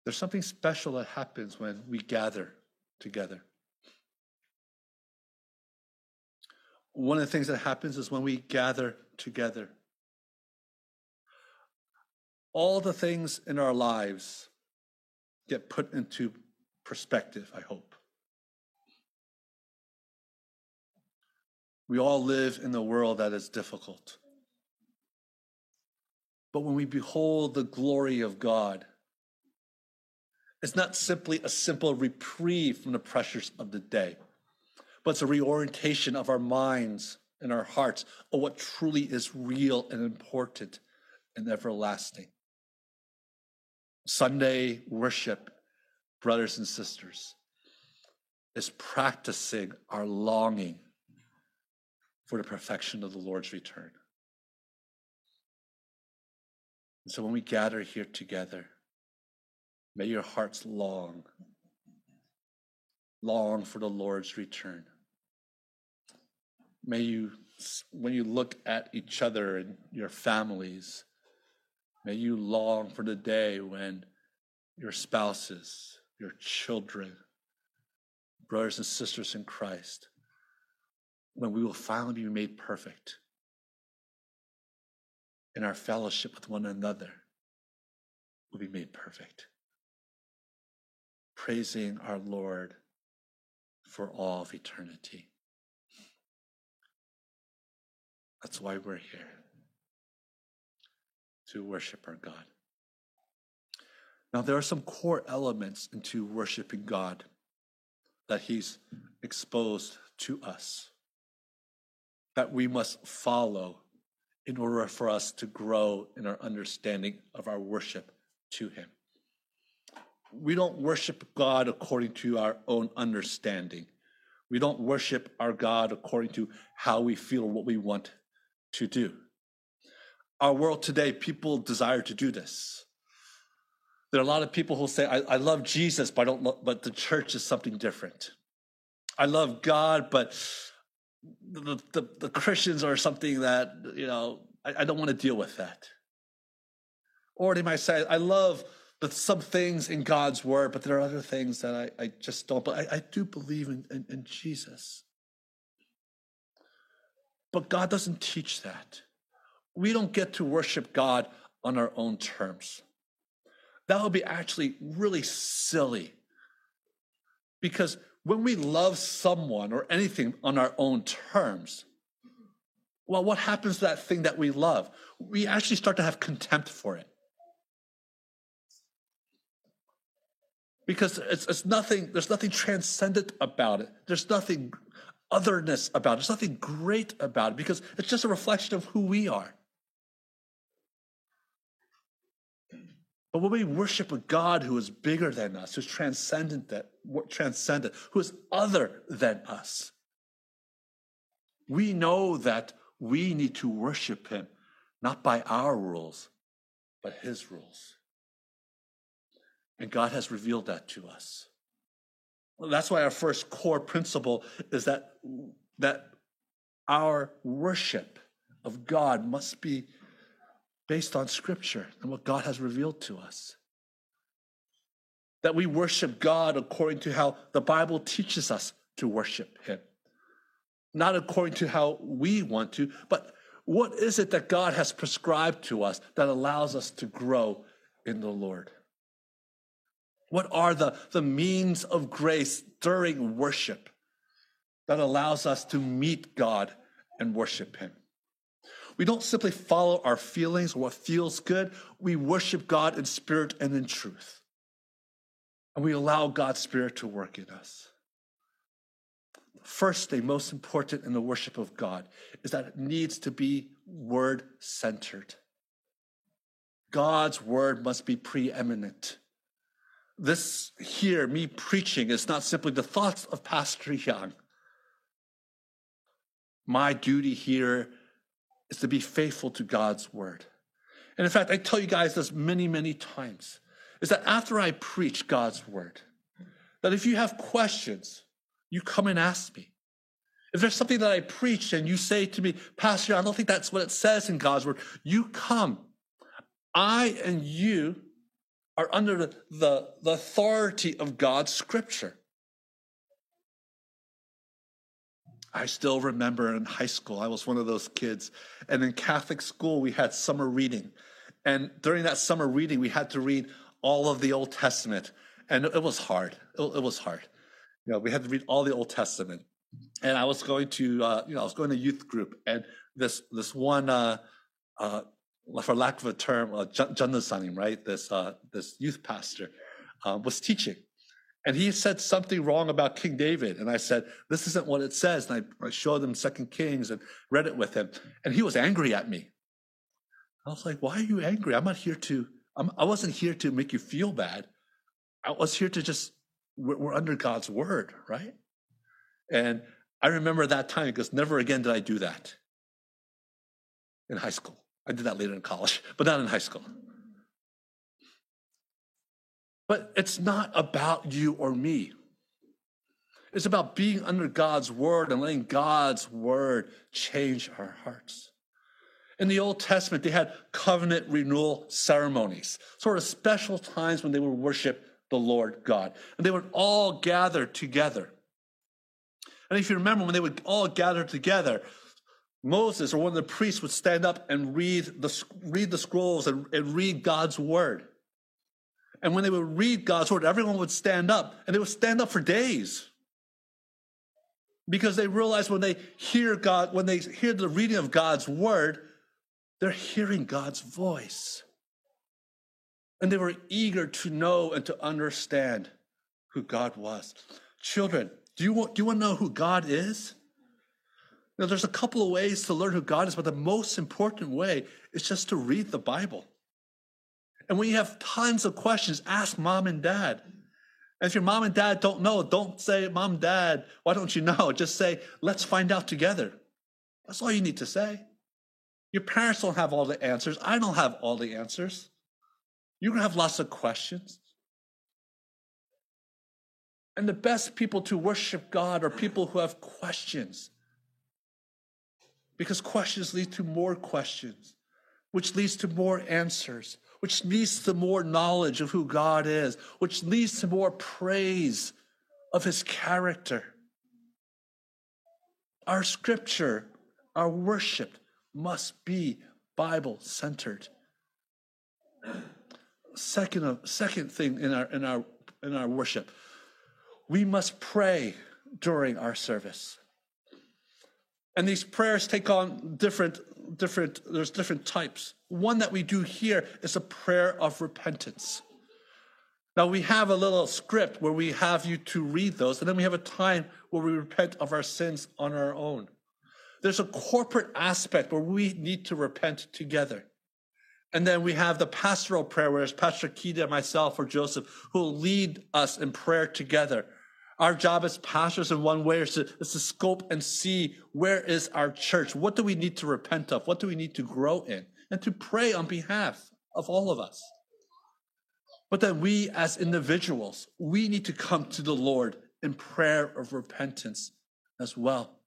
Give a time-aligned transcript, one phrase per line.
[0.05, 2.53] There's something special that happens when we gather
[3.01, 3.43] together.
[6.95, 9.69] one of the things that happens is when we gather together,
[12.53, 14.49] all the things in our lives
[15.49, 16.33] get put into
[16.85, 17.95] perspective, I hope.
[21.89, 24.17] We all live in a world that is difficult.
[26.53, 28.87] But when we behold the glory of God,
[30.63, 34.17] it's not simply a simple reprieve from the pressures of the day,
[35.05, 39.87] but it's a reorientation of our minds and our hearts of what truly is real
[39.91, 40.79] and important
[41.37, 42.29] and everlasting.
[44.07, 45.51] Sunday worship,
[46.21, 47.35] brothers and sisters,
[48.55, 50.79] is practicing our longing
[52.27, 53.91] for the perfection of the Lord's return.
[57.05, 58.67] And so when we gather here together,
[59.97, 61.25] may your hearts long,
[63.23, 64.85] long for the Lord's return.
[66.85, 67.33] May you,
[67.91, 71.05] when you look at each other and your families,
[72.05, 74.05] may you long for the day when
[74.77, 77.17] your spouses, your children,
[78.49, 80.09] brothers and sisters in Christ,
[81.35, 83.17] when we will finally be made perfect
[85.57, 87.11] in our fellowship with one another
[88.53, 89.47] will be made perfect.
[91.37, 92.75] Praising our Lord
[93.83, 95.31] for all of eternity.
[98.43, 99.44] That's why we're here
[101.53, 102.45] to worship our God.
[104.33, 107.25] Now, there are some core elements into worshiping God
[108.29, 108.79] that He's
[109.23, 110.91] exposed to us
[112.35, 113.79] that we must follow
[114.47, 118.13] in order for us to grow in our understanding of our worship
[118.51, 118.87] to Him.
[120.33, 123.87] We don't worship God according to our own understanding.
[124.51, 128.11] We don't worship our God according to how we feel or what we want
[128.73, 129.13] to do.
[130.41, 132.85] Our world today, people desire to do this.
[134.11, 136.65] There are a lot of people who say, I, I love Jesus, but I don't
[136.65, 138.31] but the church is something different.
[139.19, 140.37] I love God, but
[141.51, 145.37] the, the, the Christians are something that, you know, I, I don't want to deal
[145.37, 145.89] with that.
[147.37, 148.65] Or they might say, I love
[149.01, 152.47] the, some things in God's word, but there are other things that I, I just
[152.47, 152.65] don't.
[152.65, 155.05] But I, I do believe in, in, in Jesus.
[157.53, 159.03] But God doesn't teach that.
[159.75, 161.29] We don't get to worship God
[161.63, 162.83] on our own terms.
[163.89, 166.15] That would be actually really silly.
[167.61, 171.85] Because when we love someone or anything on our own terms,
[173.07, 174.91] well, what happens to that thing that we love?
[175.19, 177.07] We actually start to have contempt for it.
[180.87, 183.89] Because it's, it's nothing, there's nothing transcendent about it.
[184.07, 184.73] There's nothing
[185.31, 186.17] otherness about it.
[186.17, 189.55] There's nothing great about it because it's just a reflection of who we are.
[193.35, 196.93] But when we worship a God who is bigger than us, who's transcendent, that
[197.29, 199.91] transcendent, who is other than us,
[201.67, 204.47] we know that we need to worship him
[205.03, 206.29] not by our rules,
[207.03, 207.97] but his rules.
[209.81, 211.49] And God has revealed that to us.
[212.57, 215.15] Well, that's why our first core principle is that,
[215.81, 216.05] that
[216.87, 218.21] our worship
[218.65, 219.89] of God must be
[220.89, 223.57] based on Scripture and what God has revealed to us.
[225.43, 229.79] That we worship God according to how the Bible teaches us to worship Him.
[230.93, 235.65] Not according to how we want to, but what is it that God has prescribed
[235.65, 237.65] to us that allows us to grow
[238.07, 238.71] in the Lord?
[240.29, 243.89] What are the, the means of grace during worship
[244.87, 246.73] that allows us to meet God
[247.19, 247.93] and worship Him?
[248.97, 251.73] We don't simply follow our feelings or what feels good.
[251.99, 254.41] We worship God in spirit and in truth.
[255.75, 257.89] And we allow God's spirit to work in us.
[259.63, 262.07] First thing, most important in the worship of God,
[262.43, 265.35] is that it needs to be word centered.
[266.93, 269.19] God's word must be preeminent.
[270.17, 274.33] This here, me preaching, is not simply the thoughts of Pastor Young.
[276.67, 277.89] My duty here
[278.75, 280.45] is to be faithful to God's word.
[281.17, 283.61] And in fact, I tell you guys this many, many times
[284.01, 286.01] is that after I preach God's word,
[286.83, 288.25] that if you have questions,
[288.71, 289.71] you come and ask me.
[290.53, 293.49] If there's something that I preach and you say to me, Pastor, I don't think
[293.49, 295.79] that's what it says in God's word, you come.
[296.75, 297.97] I and you
[298.77, 302.19] are under the, the, the authority of God's scripture.
[305.55, 308.33] I still remember in high school, I was one of those kids.
[308.69, 310.91] And in Catholic school, we had summer reading.
[311.45, 313.47] And during that summer reading, we had to read
[313.81, 315.13] all of the Old Testament.
[315.49, 316.37] And it was hard.
[316.59, 317.21] It was hard.
[317.87, 319.43] You know, we had to read all the Old Testament.
[320.03, 322.35] And I was going to, uh, you know, I was going to youth group.
[322.47, 322.65] And
[322.97, 324.19] this, this one, uh,
[324.81, 325.03] uh,
[325.63, 326.65] for lack of a term, uh,
[327.55, 327.85] right?
[327.85, 329.51] This, uh, this youth pastor,
[330.05, 330.77] uh, was teaching.
[331.47, 333.59] And he said something wrong about King David.
[333.59, 335.29] And I said, This isn't what it says.
[335.29, 337.91] And I, I showed him Second Kings and read it with him.
[338.25, 339.31] And he was angry at me.
[340.47, 341.55] I was like, Why are you angry?
[341.55, 344.47] I'm not here to, I'm, I was not here to make you feel bad.
[345.25, 346.13] I was here to just,
[346.57, 348.35] we're, we're under God's word, right?
[349.31, 349.63] And
[350.03, 352.35] I remember that time because never again did I do that
[354.09, 354.57] in high school.
[354.87, 356.63] I did that later in college, but not in high school.
[359.69, 361.93] But it's not about you or me.
[363.33, 368.31] It's about being under God's word and letting God's word change our hearts.
[369.19, 374.19] In the Old Testament, they had covenant renewal ceremonies, sort of special times when they
[374.19, 375.95] would worship the Lord God.
[376.17, 378.13] And they would all gather together.
[379.51, 381.63] And if you remember, when they would all gather together,
[382.43, 386.27] Moses or one of the priests would stand up and read the, read the scrolls
[386.27, 387.85] and, and read God's word.
[389.05, 392.01] And when they would read God's word, everyone would stand up, and they would stand
[392.01, 392.89] up for days.
[394.67, 398.79] Because they realized when they hear God, when they hear the reading of God's word,
[399.61, 401.43] they're hearing God's voice.
[403.03, 405.69] And they were eager to know and to understand
[406.29, 407.15] who God was.
[407.61, 410.15] Children, do you want, do you want to know who God is?
[411.39, 414.31] Now, there's a couple of ways to learn who God is, but the most important
[414.31, 416.25] way is just to read the Bible.
[417.49, 420.23] And when you have tons of questions, ask mom and dad.
[421.01, 424.23] And if your mom and dad don't know, don't say, Mom, Dad, why don't you
[424.23, 424.53] know?
[424.53, 426.33] Just say, Let's find out together.
[427.07, 428.01] That's all you need to say.
[428.93, 430.39] Your parents don't have all the answers.
[430.41, 431.91] I don't have all the answers.
[432.81, 434.21] You're going to have lots of questions.
[436.97, 440.51] And the best people to worship God are people who have questions.
[442.37, 444.55] Because questions lead to more questions,
[445.11, 450.03] which leads to more answers which leads to more knowledge of who God is, which
[450.03, 451.75] leads to more praise
[452.33, 453.45] of his character.
[455.67, 456.67] Our scripture,
[457.15, 457.99] our worship
[458.35, 459.19] must be
[459.55, 460.69] Bible centered.
[462.97, 465.05] Second, second thing in our, in, our,
[465.43, 466.11] in our worship,
[467.07, 468.15] we must pray
[468.59, 469.77] during our service.
[471.37, 473.21] And these prayers take on different
[473.57, 475.15] different, there's different types.
[475.29, 478.43] One that we do here is a prayer of repentance.
[479.57, 482.77] Now we have a little script where we have you to read those, and then
[482.77, 485.89] we have a time where we repent of our sins on our own.
[486.63, 490.07] There's a corporate aspect where we need to repent together.
[490.93, 494.79] And then we have the pastoral prayer, where it's Pastor Keita, myself, or Joseph, who
[494.79, 496.87] will lead us in prayer together.
[497.39, 501.21] Our job as pastors in one way is to, is to scope and see where
[501.21, 502.15] is our church?
[502.15, 503.47] What do we need to repent of?
[503.47, 504.67] What do we need to grow in?
[504.91, 507.21] And to pray on behalf of all of us.
[508.71, 513.33] But then we as individuals, we need to come to the Lord in prayer of
[513.33, 514.13] repentance
[514.61, 515.19] as well.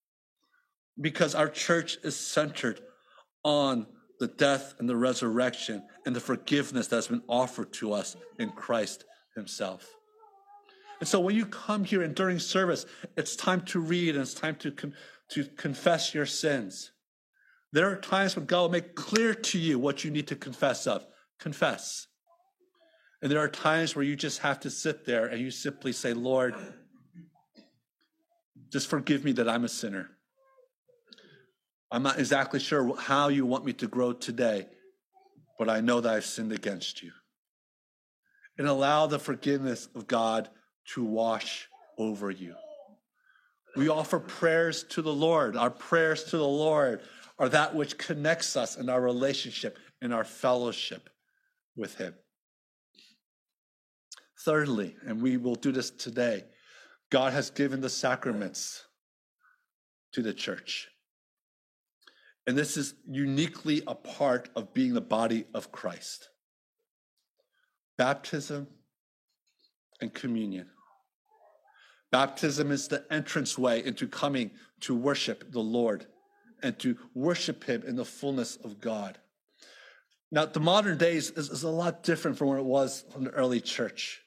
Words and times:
Because 1.00 1.36
our 1.36 1.50
church 1.50 1.98
is 2.04 2.16
centered 2.16 2.82
on 3.44 3.88
the 4.20 4.28
death 4.28 4.74
and 4.80 4.90
the 4.90 4.96
resurrection 4.96 5.84
and 6.06 6.16
the 6.16 6.20
forgiveness 6.20 6.88
that's 6.88 7.08
been 7.08 7.24
offered 7.28 7.72
to 7.74 7.94
us 7.94 8.16
in 8.40 8.50
Christ 8.52 9.06
Himself. 9.36 9.88
And 11.00 11.08
so 11.08 11.20
when 11.20 11.36
you 11.36 11.46
come 11.46 11.84
here 11.84 12.02
and 12.02 12.16
during 12.16 12.40
service, 12.40 12.86
it's 13.16 13.36
time 13.36 13.62
to 13.66 13.80
read 13.80 14.16
and 14.16 14.22
it's 14.22 14.34
time 14.34 14.56
to, 14.58 14.72
con- 14.72 14.94
to 15.30 15.46
confess 15.46 16.14
your 16.14 16.26
sins. 16.26 16.92
There 17.72 17.92
are 17.92 17.98
times 17.98 18.36
when 18.36 18.46
God 18.46 18.62
will 18.62 18.70
make 18.70 18.96
clear 18.96 19.34
to 19.34 19.60
you 19.60 19.78
what 19.78 20.04
you 20.04 20.12
need 20.12 20.28
to 20.28 20.36
confess 20.36 20.88
of. 20.88 21.06
Confess. 21.40 22.08
And 23.22 23.32
there 23.32 23.40
are 23.40 23.50
times 23.50 23.96
where 23.96 24.06
you 24.06 24.16
just 24.16 24.40
have 24.40 24.60
to 24.62 24.70
sit 24.70 25.06
there 25.06 25.26
and 25.26 25.42
you 25.42 25.52
simply 25.52 25.92
say, 25.92 26.14
Lord, 26.14 26.56
just 28.72 28.88
forgive 28.88 29.24
me 29.24 29.32
that 29.34 29.50
I'm 29.50 29.64
a 29.64 29.70
sinner. 29.70 30.10
I'm 31.92 32.04
not 32.04 32.20
exactly 32.20 32.60
sure 32.60 32.96
how 32.98 33.30
you 33.30 33.46
want 33.46 33.66
me 33.66 33.74
to 33.74 33.88
grow 33.88 34.14
today, 34.14 34.68
but 35.58 35.70
I 35.70 35.80
know 35.80 36.02
that 36.02 36.14
I've 36.14 36.26
sinned 36.26 36.52
against 36.52 37.02
you. 37.02 37.12
And 38.58 38.68
allow 38.68 39.08
the 39.08 39.20
forgiveness 39.20 39.88
of 39.96 40.08
God 40.08 40.50
to 40.94 41.04
wash 41.04 41.68
over 41.98 42.32
you. 42.32 42.56
We 43.76 43.90
offer 43.90 44.20
prayers 44.20 44.84
to 44.90 45.02
the 45.02 45.14
Lord. 45.14 45.56
Our 45.56 45.70
prayers 45.70 46.24
to 46.26 46.38
the 46.38 46.48
Lord 46.48 47.02
are 47.38 47.50
that 47.50 47.76
which 47.76 47.98
connects 47.98 48.56
us 48.56 48.76
in 48.76 48.90
our 48.90 49.02
relationship, 49.02 49.78
in 50.02 50.12
our 50.12 50.24
fellowship 50.24 51.10
with 51.76 51.96
Him. 51.96 52.16
Thirdly, 54.44 54.96
and 55.06 55.22
we 55.22 55.38
will 55.38 55.56
do 55.56 55.72
this 55.72 55.92
today, 55.92 56.46
God 57.12 57.34
has 57.34 57.50
given 57.50 57.82
the 57.82 57.90
sacraments 57.90 58.84
to 60.14 60.22
the 60.22 60.34
church. 60.34 60.90
And 62.48 62.58
this 62.58 62.78
is 62.78 62.96
uniquely 63.06 63.84
a 63.86 63.94
part 63.94 64.50
of 64.56 64.74
being 64.74 64.94
the 64.94 65.02
body 65.02 65.46
of 65.54 65.72
Christ 65.72 66.30
baptism 67.98 68.68
and 70.02 70.14
communion. 70.14 70.68
Baptism 72.12 72.72
is 72.72 72.88
the 72.88 73.06
entrance 73.12 73.58
way 73.58 73.84
into 73.84 74.08
coming 74.08 74.52
to 74.82 74.96
worship 74.96 75.52
the 75.52 75.60
Lord 75.60 76.06
and 76.64 76.78
to 76.80 76.98
worship 77.14 77.66
Him 77.66 77.84
in 77.86 77.96
the 77.96 78.06
fullness 78.06 78.56
of 78.58 78.80
God. 78.80 79.18
Now, 80.32 80.46
the 80.46 80.60
modern 80.60 80.98
days 80.98 81.32
is, 81.32 81.50
is 81.50 81.64
a 81.64 81.70
lot 81.70 82.04
different 82.04 82.38
from 82.38 82.48
where 82.50 82.58
it 82.58 82.64
was 82.64 83.06
in 83.16 83.26
the 83.26 83.32
early 83.32 83.62
church. 83.62 84.22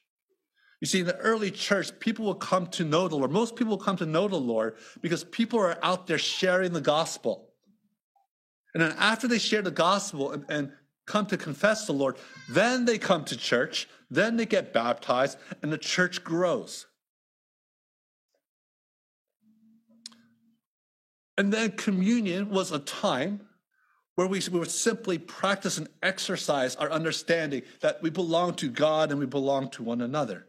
You 0.81 0.87
see, 0.87 1.01
in 1.01 1.07
the 1.07 1.17
early 1.17 1.51
church, 1.51 1.99
people 2.01 2.25
will 2.25 2.35
come 2.35 2.67
to 2.69 2.85
know 2.85 3.07
the 3.07 3.17
Lord. 3.17 3.31
Most 3.31 3.55
people 3.55 3.77
will 3.77 3.85
come 3.85 3.99
to 3.99 4.07
know 4.07 4.29
the 4.29 4.37
Lord 4.37 4.77
because 5.03 5.25
people 5.25 5.59
are 5.59 5.79
out 5.83 6.07
there 6.07 6.19
sharing 6.19 6.73
the 6.73 6.81
gospel. 6.81 7.51
And 8.73 8.83
then 8.83 8.95
after 8.99 9.29
they 9.29 9.39
share 9.39 9.63
the 9.63 9.71
gospel 9.71 10.33
and, 10.33 10.45
and 10.49 10.73
come 11.05 11.27
to 11.27 11.37
confess 11.37 11.87
the 11.87 11.93
Lord, 11.93 12.17
then 12.49 12.87
they 12.87 12.97
come 12.97 13.25
to 13.27 13.37
church, 13.37 13.89
then 14.11 14.37
they 14.37 14.47
get 14.47 14.73
baptized, 14.73 15.39
and 15.63 15.71
the 15.71 15.79
church 15.79 16.25
grows. 16.25 16.87
And 21.41 21.51
then 21.51 21.73
communion 21.73 22.51
was 22.51 22.71
a 22.71 22.79
time 22.79 23.41
where 24.15 24.27
we, 24.27 24.43
we 24.53 24.59
would 24.59 24.71
simply 24.71 25.17
practice 25.17 25.79
and 25.79 25.89
exercise 26.03 26.77
our 26.77 26.91
understanding 26.91 27.63
that 27.81 28.03
we 28.03 28.11
belong 28.11 28.57
to 28.57 28.69
God 28.69 29.11
and 29.11 29.19
we 29.19 29.25
belong 29.25 29.71
to 29.71 29.83
one 29.83 30.03
another. 30.03 30.49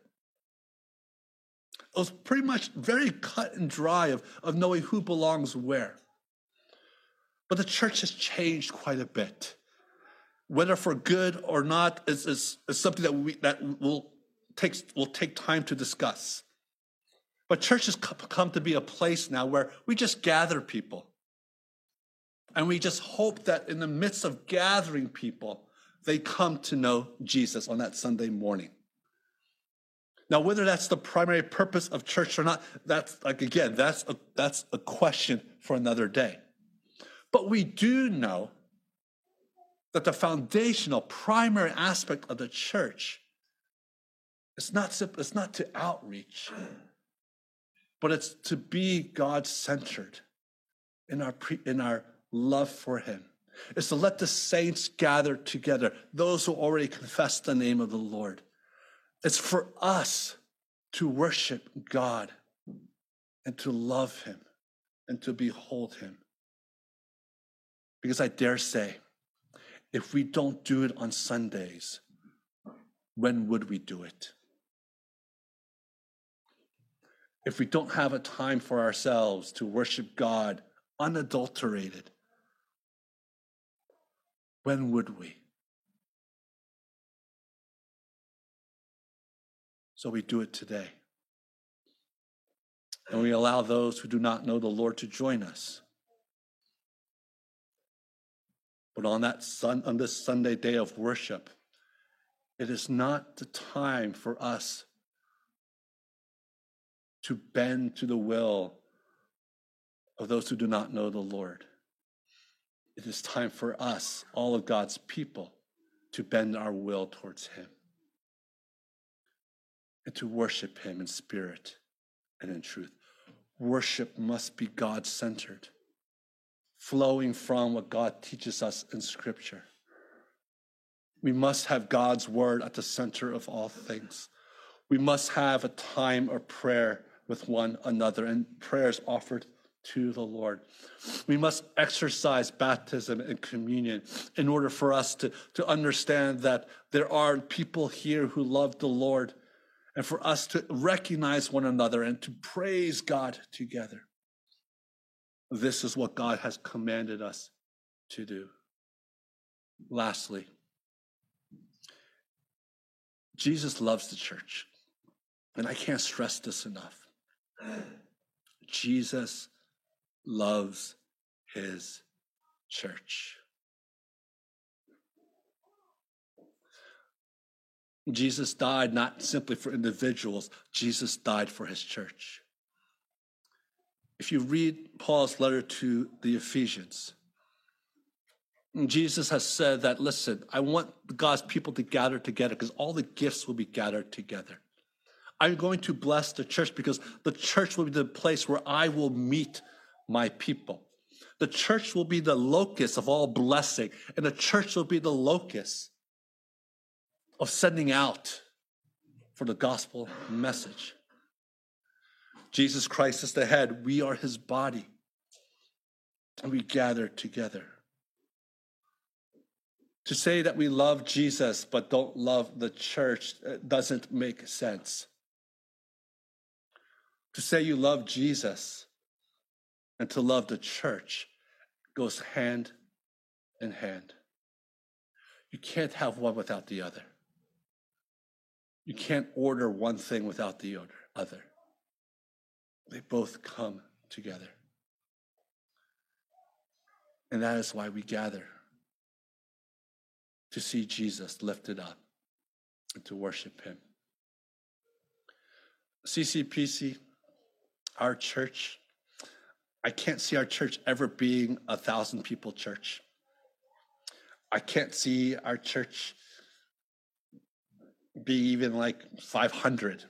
It 1.95 1.97
was 1.97 2.09
pretty 2.09 2.43
much 2.43 2.71
very 2.75 3.09
cut 3.09 3.53
and 3.53 3.69
dry 3.69 4.07
of, 4.07 4.21
of 4.43 4.55
knowing 4.55 4.81
who 4.81 5.01
belongs 5.01 5.55
where. 5.55 5.95
But 7.47 7.57
the 7.57 7.63
church 7.63 8.01
has 8.01 8.11
changed 8.11 8.73
quite 8.73 8.99
a 8.99 9.05
bit. 9.05 9.55
Whether 10.49 10.75
for 10.75 10.93
good 10.93 11.41
or 11.47 11.63
not 11.63 12.01
is, 12.05 12.25
is, 12.25 12.57
is 12.67 12.77
something 12.77 13.03
that, 13.03 13.13
we, 13.13 13.35
that 13.35 13.79
will, 13.79 14.11
take, 14.57 14.75
will 14.93 15.05
take 15.05 15.37
time 15.37 15.63
to 15.63 15.73
discuss. 15.73 16.43
But 17.51 17.59
church 17.59 17.87
has 17.87 17.97
come 17.97 18.51
to 18.51 18.61
be 18.61 18.75
a 18.75 18.79
place 18.79 19.29
now 19.29 19.45
where 19.45 19.71
we 19.85 19.93
just 19.93 20.21
gather 20.21 20.61
people 20.61 21.07
and 22.55 22.65
we 22.65 22.79
just 22.79 23.01
hope 23.01 23.43
that 23.43 23.67
in 23.67 23.79
the 23.79 23.87
midst 23.87 24.23
of 24.23 24.47
gathering 24.47 25.09
people, 25.09 25.65
they 26.05 26.17
come 26.17 26.59
to 26.59 26.77
know 26.77 27.09
Jesus 27.21 27.67
on 27.67 27.79
that 27.79 27.93
Sunday 27.97 28.29
morning. 28.29 28.69
Now, 30.29 30.39
whether 30.39 30.63
that's 30.63 30.87
the 30.87 30.95
primary 30.95 31.43
purpose 31.43 31.89
of 31.89 32.05
church 32.05 32.39
or 32.39 32.45
not, 32.45 32.63
that's 32.85 33.21
like, 33.21 33.41
again, 33.41 33.75
that's 33.75 34.05
a, 34.07 34.15
that's 34.37 34.63
a 34.71 34.77
question 34.77 35.41
for 35.59 35.75
another 35.75 36.07
day. 36.07 36.39
But 37.33 37.49
we 37.49 37.65
do 37.65 38.09
know 38.09 38.51
that 39.91 40.05
the 40.05 40.13
foundational 40.13 41.01
primary 41.01 41.71
aspect 41.71 42.27
of 42.29 42.37
the 42.37 42.47
church 42.47 43.19
is 44.57 44.71
not, 44.71 45.01
it's 45.01 45.35
not 45.35 45.53
to 45.55 45.67
outreach, 45.75 46.49
but 48.01 48.11
it's 48.11 48.33
to 48.33 48.57
be 48.57 49.01
God 49.01 49.47
centered 49.47 50.19
in 51.07 51.21
our, 51.21 51.35
in 51.65 51.79
our 51.79 52.03
love 52.31 52.69
for 52.69 52.97
him 52.97 53.23
is 53.75 53.89
to 53.89 53.95
let 53.95 54.17
the 54.17 54.27
saints 54.27 54.87
gather 54.87 55.35
together, 55.35 55.93
those 56.13 56.45
who 56.45 56.53
already 56.53 56.87
confess 56.87 57.39
the 57.39 57.55
name 57.55 57.79
of 57.79 57.91
the 57.91 57.97
Lord. 57.97 58.41
It's 59.23 59.37
for 59.37 59.67
us 59.79 60.35
to 60.93 61.07
worship 61.07 61.69
God 61.89 62.31
and 63.45 63.57
to 63.59 63.71
love 63.71 64.23
him 64.23 64.41
and 65.07 65.21
to 65.21 65.33
behold 65.33 65.95
him. 65.95 66.17
Because 68.01 68.19
I 68.19 68.29
dare 68.29 68.57
say, 68.57 68.95
if 69.93 70.13
we 70.13 70.23
don't 70.23 70.63
do 70.63 70.83
it 70.83 70.93
on 70.97 71.11
Sundays, 71.11 71.99
when 73.15 73.47
would 73.47 73.69
we 73.69 73.77
do 73.77 74.03
it? 74.03 74.31
If 77.45 77.59
we 77.59 77.65
don't 77.65 77.93
have 77.93 78.13
a 78.13 78.19
time 78.19 78.59
for 78.59 78.79
ourselves 78.81 79.51
to 79.53 79.65
worship 79.65 80.15
God 80.15 80.61
unadulterated, 80.99 82.11
when 84.63 84.91
would 84.91 85.17
we? 85.17 85.37
So 89.95 90.09
we 90.09 90.21
do 90.21 90.41
it 90.41 90.53
today. 90.53 90.87
And 93.09 93.21
we 93.21 93.31
allow 93.31 93.61
those 93.61 93.99
who 93.99 94.07
do 94.07 94.19
not 94.19 94.45
know 94.45 94.57
the 94.57 94.67
Lord 94.67 94.97
to 94.97 95.07
join 95.07 95.43
us. 95.43 95.81
But 98.95 99.05
on 99.05 99.21
that 99.21 99.43
sun, 99.43 99.83
on 99.85 99.97
this 99.97 100.25
Sunday 100.25 100.55
day 100.55 100.75
of 100.75 100.97
worship, 100.97 101.49
it 102.59 102.69
is 102.69 102.89
not 102.89 103.37
the 103.37 103.45
time 103.45 104.13
for 104.13 104.41
us 104.41 104.85
to 107.23 107.35
bend 107.53 107.95
to 107.97 108.05
the 108.05 108.17
will 108.17 108.73
of 110.17 110.27
those 110.27 110.49
who 110.49 110.55
do 110.55 110.67
not 110.67 110.93
know 110.93 111.09
the 111.09 111.19
Lord. 111.19 111.65
It 112.97 113.05
is 113.05 113.21
time 113.21 113.49
for 113.49 113.81
us, 113.81 114.25
all 114.33 114.53
of 114.53 114.65
God's 114.65 114.97
people, 114.97 115.53
to 116.13 116.23
bend 116.23 116.55
our 116.55 116.71
will 116.71 117.07
towards 117.07 117.47
Him 117.47 117.67
and 120.05 120.13
to 120.15 120.27
worship 120.27 120.79
Him 120.79 120.99
in 120.99 121.07
spirit 121.07 121.75
and 122.41 122.51
in 122.51 122.61
truth. 122.61 122.91
Worship 123.59 124.17
must 124.17 124.57
be 124.57 124.67
God 124.67 125.05
centered, 125.05 125.69
flowing 126.77 127.33
from 127.33 127.73
what 127.73 127.89
God 127.89 128.21
teaches 128.21 128.61
us 128.61 128.85
in 128.93 129.01
Scripture. 129.01 129.63
We 131.21 131.31
must 131.31 131.67
have 131.67 131.87
God's 131.87 132.27
word 132.27 132.63
at 132.63 132.73
the 132.73 132.81
center 132.81 133.31
of 133.31 133.47
all 133.47 133.69
things. 133.69 134.29
We 134.89 134.97
must 134.97 135.31
have 135.33 135.63
a 135.63 135.69
time 135.69 136.29
of 136.29 136.47
prayer 136.47 137.05
with 137.31 137.47
one 137.47 137.77
another 137.85 138.25
and 138.25 138.45
prayers 138.59 138.99
offered 139.07 139.45
to 139.83 140.11
the 140.11 140.21
Lord. 140.21 140.59
We 141.27 141.37
must 141.37 141.63
exercise 141.77 142.51
baptism 142.51 143.21
and 143.21 143.39
communion 143.39 144.01
in 144.35 144.49
order 144.49 144.69
for 144.69 144.91
us 144.91 145.15
to, 145.15 145.31
to 145.53 145.65
understand 145.65 146.41
that 146.41 146.67
there 146.91 147.09
are 147.09 147.37
people 147.37 147.87
here 147.87 148.27
who 148.27 148.43
love 148.43 148.79
the 148.79 148.89
Lord 148.89 149.33
and 149.95 150.05
for 150.05 150.19
us 150.27 150.45
to 150.47 150.65
recognize 150.69 151.53
one 151.53 151.65
another 151.65 152.03
and 152.03 152.21
to 152.21 152.31
praise 152.31 152.99
God 152.99 153.39
together. 153.53 154.01
This 155.49 155.85
is 155.85 155.95
what 155.95 156.15
God 156.15 156.39
has 156.39 156.57
commanded 156.57 157.21
us 157.21 157.49
to 158.09 158.25
do. 158.25 158.49
Lastly, 159.89 160.47
Jesus 163.37 163.79
loves 163.79 164.09
the 164.09 164.17
church. 164.17 164.67
And 165.55 165.67
I 165.67 165.73
can't 165.73 166.01
stress 166.01 166.39
this 166.39 166.65
enough. 166.65 167.00
Jesus 168.67 169.49
loves 170.25 170.95
his 171.53 172.01
church. 172.69 173.37
Jesus 178.09 178.53
died 178.53 178.93
not 178.93 179.21
simply 179.21 179.55
for 179.55 179.71
individuals, 179.71 180.49
Jesus 180.71 181.17
died 181.17 181.49
for 181.49 181.65
his 181.65 181.81
church. 181.81 182.41
If 184.19 184.31
you 184.31 184.39
read 184.39 184.99
Paul's 184.99 185.39
letter 185.39 185.61
to 185.61 186.09
the 186.21 186.35
Ephesians, 186.35 187.13
Jesus 188.85 189.29
has 189.29 189.45
said 189.45 189.81
that, 189.81 189.99
listen, 189.99 190.43
I 190.51 190.61
want 190.61 190.91
God's 191.17 191.41
people 191.41 191.73
to 191.73 191.83
gather 191.83 192.19
together 192.19 192.55
because 192.55 192.69
all 192.71 192.93
the 192.93 193.03
gifts 193.03 193.47
will 193.47 193.53
be 193.53 193.65
gathered 193.65 194.11
together. 194.11 194.60
I'm 195.41 195.55
going 195.55 195.79
to 195.79 195.93
bless 195.93 196.33
the 196.33 196.45
church 196.45 196.75
because 196.75 196.99
the 197.23 197.31
church 197.31 197.75
will 197.75 197.85
be 197.85 197.91
the 197.91 198.05
place 198.05 198.47
where 198.47 198.61
I 198.63 198.89
will 198.89 199.09
meet 199.09 199.63
my 200.07 200.29
people. 200.29 200.83
The 201.39 201.47
church 201.47 201.95
will 201.95 202.05
be 202.05 202.19
the 202.19 202.35
locus 202.35 202.95
of 202.95 203.09
all 203.09 203.25
blessing, 203.25 203.89
and 204.15 204.23
the 204.23 204.31
church 204.31 204.75
will 204.75 204.83
be 204.83 204.99
the 204.99 205.11
locus 205.11 205.89
of 207.39 207.49
sending 207.49 207.91
out 207.91 208.39
for 209.33 209.45
the 209.45 209.55
gospel 209.55 210.07
message. 210.29 210.93
Jesus 212.51 212.87
Christ 212.87 213.23
is 213.23 213.33
the 213.33 213.47
head, 213.47 213.83
we 213.83 213.99
are 214.03 214.13
his 214.13 214.37
body, 214.37 214.85
and 216.43 216.51
we 216.51 216.61
gather 216.61 217.07
together. 217.07 217.65
To 220.05 220.13
say 220.13 220.43
that 220.43 220.55
we 220.55 220.69
love 220.69 221.03
Jesus 221.03 221.65
but 221.65 221.89
don't 221.89 222.15
love 222.15 222.59
the 222.59 222.69
church 222.69 223.33
uh, 223.47 223.55
doesn't 223.67 224.11
make 224.11 224.47
sense. 224.47 225.07
To 227.33 227.41
say 227.41 227.61
you 227.61 227.75
love 227.75 228.05
Jesus 228.05 228.85
and 229.99 230.09
to 230.11 230.21
love 230.21 230.47
the 230.47 230.57
church 230.57 231.27
goes 231.95 232.19
hand 232.19 232.71
in 233.59 233.71
hand. 233.71 234.13
You 235.51 235.59
can't 235.59 235.93
have 235.93 236.17
one 236.17 236.35
without 236.35 236.67
the 236.67 236.81
other. 236.81 237.03
You 238.85 238.93
can't 238.93 239.27
order 239.35 239.69
one 239.69 239.97
thing 239.97 240.25
without 240.25 240.59
the 240.59 240.79
other. 241.15 241.43
They 242.89 242.99
both 242.99 243.41
come 243.41 243.81
together. 244.09 244.49
And 247.31 247.41
that 247.43 247.57
is 247.57 247.73
why 247.73 247.89
we 247.89 248.01
gather 248.01 248.43
to 250.51 250.59
see 250.59 250.85
Jesus 250.85 251.41
lifted 251.41 251.79
up 251.79 251.97
and 252.95 253.05
to 253.05 253.15
worship 253.15 253.61
him. 253.61 253.77
CCPC, 256.05 256.97
our 257.99 258.15
church, 258.15 258.79
I 259.83 259.89
can't 259.89 260.21
see 260.21 260.35
our 260.35 260.45
church 260.45 260.79
ever 260.85 261.07
being 261.07 261.57
a 261.67 261.77
thousand 261.77 262.23
people 262.23 262.51
church. 262.51 263.01
I 264.51 264.59
can't 264.59 264.93
see 264.93 265.35
our 265.35 265.57
church 265.57 266.15
be 268.23 268.35
even 268.35 268.73
like 268.73 269.19
500. 269.19 270.03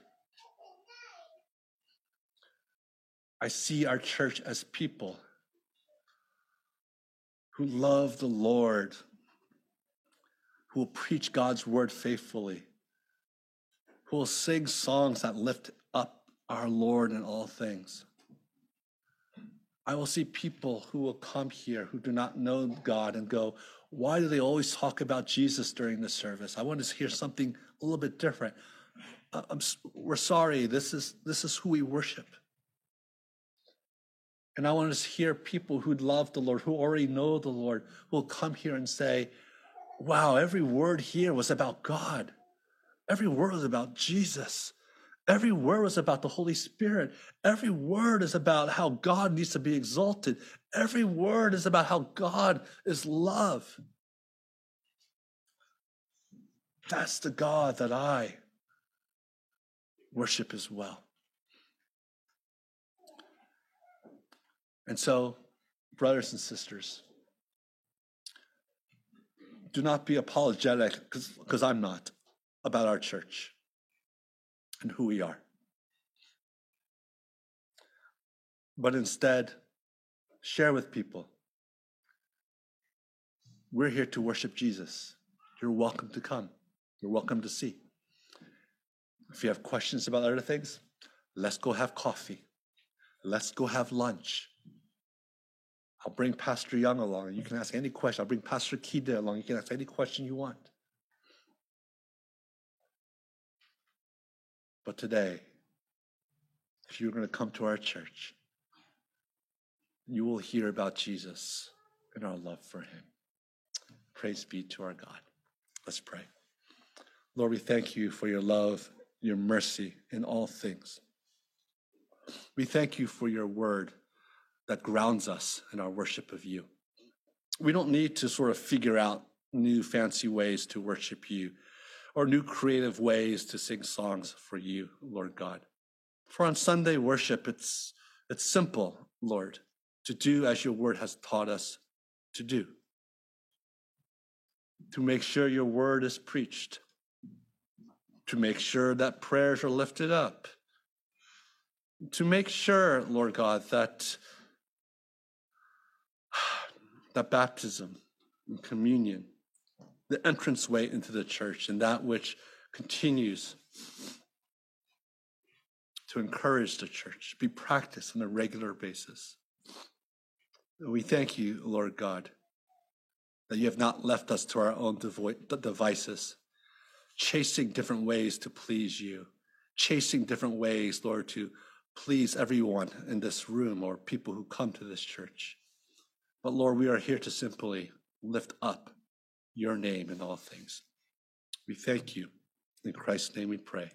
I 3.40 3.48
see 3.48 3.86
our 3.86 3.98
church 3.98 4.40
as 4.40 4.64
people 4.64 5.18
who 7.56 7.64
love 7.64 8.18
the 8.18 8.26
Lord, 8.26 8.94
who 10.68 10.80
will 10.80 10.86
preach 10.86 11.32
God's 11.32 11.66
word 11.66 11.92
faithfully, 11.92 12.62
who 14.04 14.18
will 14.18 14.26
sing 14.26 14.66
songs 14.66 15.22
that 15.22 15.36
lift 15.36 15.70
our 16.52 16.68
Lord 16.68 17.10
in 17.10 17.24
all 17.24 17.46
things 17.46 18.04
I 19.86 19.94
will 19.94 20.06
see 20.06 20.24
people 20.24 20.86
who 20.90 21.00
will 21.00 21.14
come 21.14 21.50
here 21.50 21.86
who 21.86 21.98
do 21.98 22.12
not 22.12 22.38
know 22.38 22.68
God 22.84 23.16
and 23.16 23.28
go, 23.28 23.56
Why 23.90 24.20
do 24.20 24.28
they 24.28 24.40
always 24.40 24.74
talk 24.74 25.00
about 25.00 25.26
Jesus 25.26 25.72
during 25.72 26.00
the 26.00 26.08
service? 26.08 26.56
I 26.56 26.62
want 26.62 26.82
to 26.84 26.94
hear 26.94 27.08
something 27.08 27.56
a 27.80 27.84
little 27.84 27.98
bit 27.98 28.18
different. 28.18 28.54
Uh, 29.32 29.42
we're 29.94 30.16
sorry, 30.16 30.66
this 30.66 30.94
is, 30.94 31.14
this 31.24 31.44
is 31.44 31.56
who 31.56 31.70
we 31.70 31.82
worship. 31.82 32.26
And 34.56 34.68
I 34.68 34.72
want 34.72 34.92
to 34.92 35.08
hear 35.08 35.34
people 35.34 35.80
who 35.80 35.94
love 35.94 36.32
the 36.32 36.40
Lord, 36.40 36.60
who 36.60 36.74
already 36.74 37.06
know 37.06 37.38
the 37.38 37.48
Lord, 37.48 37.84
who 38.10 38.18
will 38.18 38.24
come 38.24 38.54
here 38.54 38.76
and 38.76 38.88
say, 38.88 39.30
Wow, 39.98 40.36
every 40.36 40.62
word 40.62 41.00
here 41.00 41.34
was 41.34 41.50
about 41.50 41.82
God. 41.82 42.32
Every 43.08 43.28
word 43.28 43.52
was 43.52 43.64
about 43.64 43.94
Jesus. 43.94 44.72
Every 45.28 45.52
word 45.52 45.82
was 45.82 45.98
about 45.98 46.20
the 46.22 46.28
Holy 46.28 46.54
Spirit. 46.54 47.12
Every 47.44 47.70
word 47.70 48.22
is 48.22 48.34
about 48.34 48.70
how 48.70 48.90
God 48.90 49.34
needs 49.34 49.50
to 49.50 49.60
be 49.60 49.74
exalted. 49.74 50.38
Every 50.74 51.04
word 51.04 51.54
is 51.54 51.64
about 51.64 51.86
how 51.86 52.10
God 52.14 52.62
is 52.84 53.06
love. 53.06 53.78
That's 56.90 57.20
the 57.20 57.30
God 57.30 57.78
that 57.78 57.92
I 57.92 58.36
worship 60.12 60.52
as 60.52 60.70
well. 60.70 61.04
And 64.88 64.98
so, 64.98 65.36
brothers 65.96 66.32
and 66.32 66.40
sisters, 66.40 67.02
do 69.72 69.80
not 69.80 70.04
be 70.04 70.16
apologetic, 70.16 70.98
because 71.10 71.62
I'm 71.62 71.80
not, 71.80 72.10
about 72.64 72.88
our 72.88 72.98
church 72.98 73.51
and 74.82 74.92
who 74.92 75.06
we 75.06 75.20
are. 75.20 75.38
But 78.76 78.94
instead, 78.94 79.52
share 80.40 80.72
with 80.72 80.90
people. 80.90 81.28
We're 83.70 83.90
here 83.90 84.06
to 84.06 84.20
worship 84.20 84.54
Jesus. 84.54 85.16
You're 85.60 85.70
welcome 85.70 86.10
to 86.10 86.20
come. 86.20 86.50
You're 87.00 87.10
welcome 87.10 87.40
to 87.42 87.48
see. 87.48 87.76
If 89.32 89.42
you 89.42 89.48
have 89.48 89.62
questions 89.62 90.08
about 90.08 90.24
other 90.24 90.40
things, 90.40 90.80
let's 91.36 91.56
go 91.56 91.72
have 91.72 91.94
coffee. 91.94 92.44
Let's 93.24 93.50
go 93.50 93.66
have 93.66 93.92
lunch. 93.92 94.48
I'll 96.04 96.12
bring 96.12 96.32
Pastor 96.32 96.76
Young 96.76 96.98
along. 96.98 97.34
You 97.34 97.42
can 97.42 97.56
ask 97.56 97.74
any 97.74 97.88
question. 97.88 98.22
I'll 98.22 98.28
bring 98.28 98.40
Pastor 98.40 98.76
Kida 98.76 99.18
along. 99.18 99.36
You 99.36 99.44
can 99.44 99.56
ask 99.56 99.70
any 99.70 99.84
question 99.84 100.24
you 100.24 100.34
want. 100.34 100.71
But 104.84 104.98
today, 104.98 105.40
if 106.88 107.00
you're 107.00 107.12
going 107.12 107.24
to 107.24 107.28
come 107.28 107.50
to 107.52 107.66
our 107.66 107.76
church, 107.76 108.34
you 110.06 110.24
will 110.24 110.38
hear 110.38 110.68
about 110.68 110.94
Jesus 110.94 111.70
and 112.14 112.24
our 112.24 112.36
love 112.36 112.60
for 112.60 112.80
him. 112.80 113.04
Praise 114.14 114.44
be 114.44 114.62
to 114.64 114.82
our 114.82 114.92
God. 114.92 115.20
Let's 115.86 116.00
pray. 116.00 116.20
Lord, 117.34 117.50
we 117.50 117.58
thank 117.58 117.96
you 117.96 118.10
for 118.10 118.28
your 118.28 118.42
love, 118.42 118.90
your 119.20 119.36
mercy 119.36 119.94
in 120.10 120.24
all 120.24 120.46
things. 120.46 121.00
We 122.56 122.64
thank 122.64 122.98
you 122.98 123.06
for 123.06 123.28
your 123.28 123.46
word 123.46 123.92
that 124.68 124.82
grounds 124.82 125.28
us 125.28 125.62
in 125.72 125.80
our 125.80 125.90
worship 125.90 126.32
of 126.32 126.44
you. 126.44 126.64
We 127.58 127.72
don't 127.72 127.90
need 127.90 128.16
to 128.16 128.28
sort 128.28 128.50
of 128.50 128.58
figure 128.58 128.98
out 128.98 129.24
new 129.52 129.82
fancy 129.82 130.28
ways 130.28 130.66
to 130.66 130.80
worship 130.80 131.30
you 131.30 131.52
or 132.14 132.26
new 132.26 132.42
creative 132.42 133.00
ways 133.00 133.44
to 133.46 133.58
sing 133.58 133.82
songs 133.82 134.34
for 134.48 134.58
you, 134.58 134.88
Lord 135.00 135.34
God. 135.34 135.60
For 136.28 136.46
on 136.46 136.54
Sunday 136.54 136.96
worship, 136.96 137.48
it's, 137.48 137.94
it's 138.28 138.44
simple, 138.44 139.08
Lord, 139.20 139.58
to 140.04 140.14
do 140.14 140.46
as 140.46 140.64
your 140.64 140.74
word 140.74 140.98
has 140.98 141.16
taught 141.16 141.48
us 141.48 141.78
to 142.34 142.42
do. 142.42 142.66
To 144.92 145.02
make 145.02 145.22
sure 145.22 145.48
your 145.48 145.64
word 145.64 146.04
is 146.04 146.18
preached, 146.18 146.80
to 148.26 148.36
make 148.36 148.58
sure 148.58 148.94
that 148.94 149.22
prayers 149.22 149.64
are 149.64 149.70
lifted 149.70 150.10
up, 150.10 150.48
to 152.12 152.24
make 152.24 152.48
sure, 152.48 153.02
Lord 153.04 153.32
God, 153.32 153.68
that, 153.70 154.16
that 157.14 157.30
baptism 157.30 157.96
and 158.48 158.62
communion 158.62 159.24
the 160.12 160.28
entranceway 160.28 160.90
into 160.90 161.10
the 161.10 161.24
church 161.24 161.70
and 161.70 161.80
that 161.80 162.04
which 162.04 162.36
continues 162.72 163.56
to 166.08 166.20
encourage 166.20 166.76
the 166.76 166.86
church 166.86 167.34
be 167.40 167.48
practiced 167.48 168.14
on 168.14 168.20
a 168.20 168.28
regular 168.28 168.74
basis. 168.74 169.36
We 170.78 171.00
thank 171.00 171.38
you, 171.38 171.62
Lord 171.64 171.96
God, 171.96 172.30
that 173.48 173.56
you 173.56 173.64
have 173.64 173.78
not 173.78 174.04
left 174.04 174.30
us 174.30 174.44
to 174.46 174.58
our 174.58 174.74
own 174.74 174.98
devices, 174.98 176.36
chasing 177.16 177.70
different 177.70 178.04
ways 178.04 178.36
to 178.38 178.50
please 178.50 179.00
you, 179.00 179.26
chasing 179.76 180.26
different 180.26 180.56
ways, 180.56 181.02
Lord, 181.04 181.28
to 181.28 181.50
please 181.96 182.36
everyone 182.36 182.90
in 183.08 183.20
this 183.20 183.48
room 183.48 183.82
or 183.82 183.96
people 183.96 184.34
who 184.34 184.44
come 184.44 184.72
to 184.72 184.84
this 184.84 185.00
church. 185.00 185.56
But 186.42 186.52
Lord, 186.52 186.76
we 186.76 186.88
are 186.88 186.98
here 186.98 187.18
to 187.20 187.30
simply 187.30 187.92
lift 188.22 188.52
up 188.60 188.90
your 189.54 189.76
name 189.76 190.10
in 190.10 190.20
all 190.20 190.36
things. 190.36 190.82
We 191.68 191.74
thank 191.74 192.16
you. 192.16 192.28
In 192.84 192.92
Christ's 192.92 193.36
name 193.36 193.48
we 193.48 193.58
pray. 193.58 193.90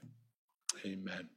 Amen. 0.86 1.28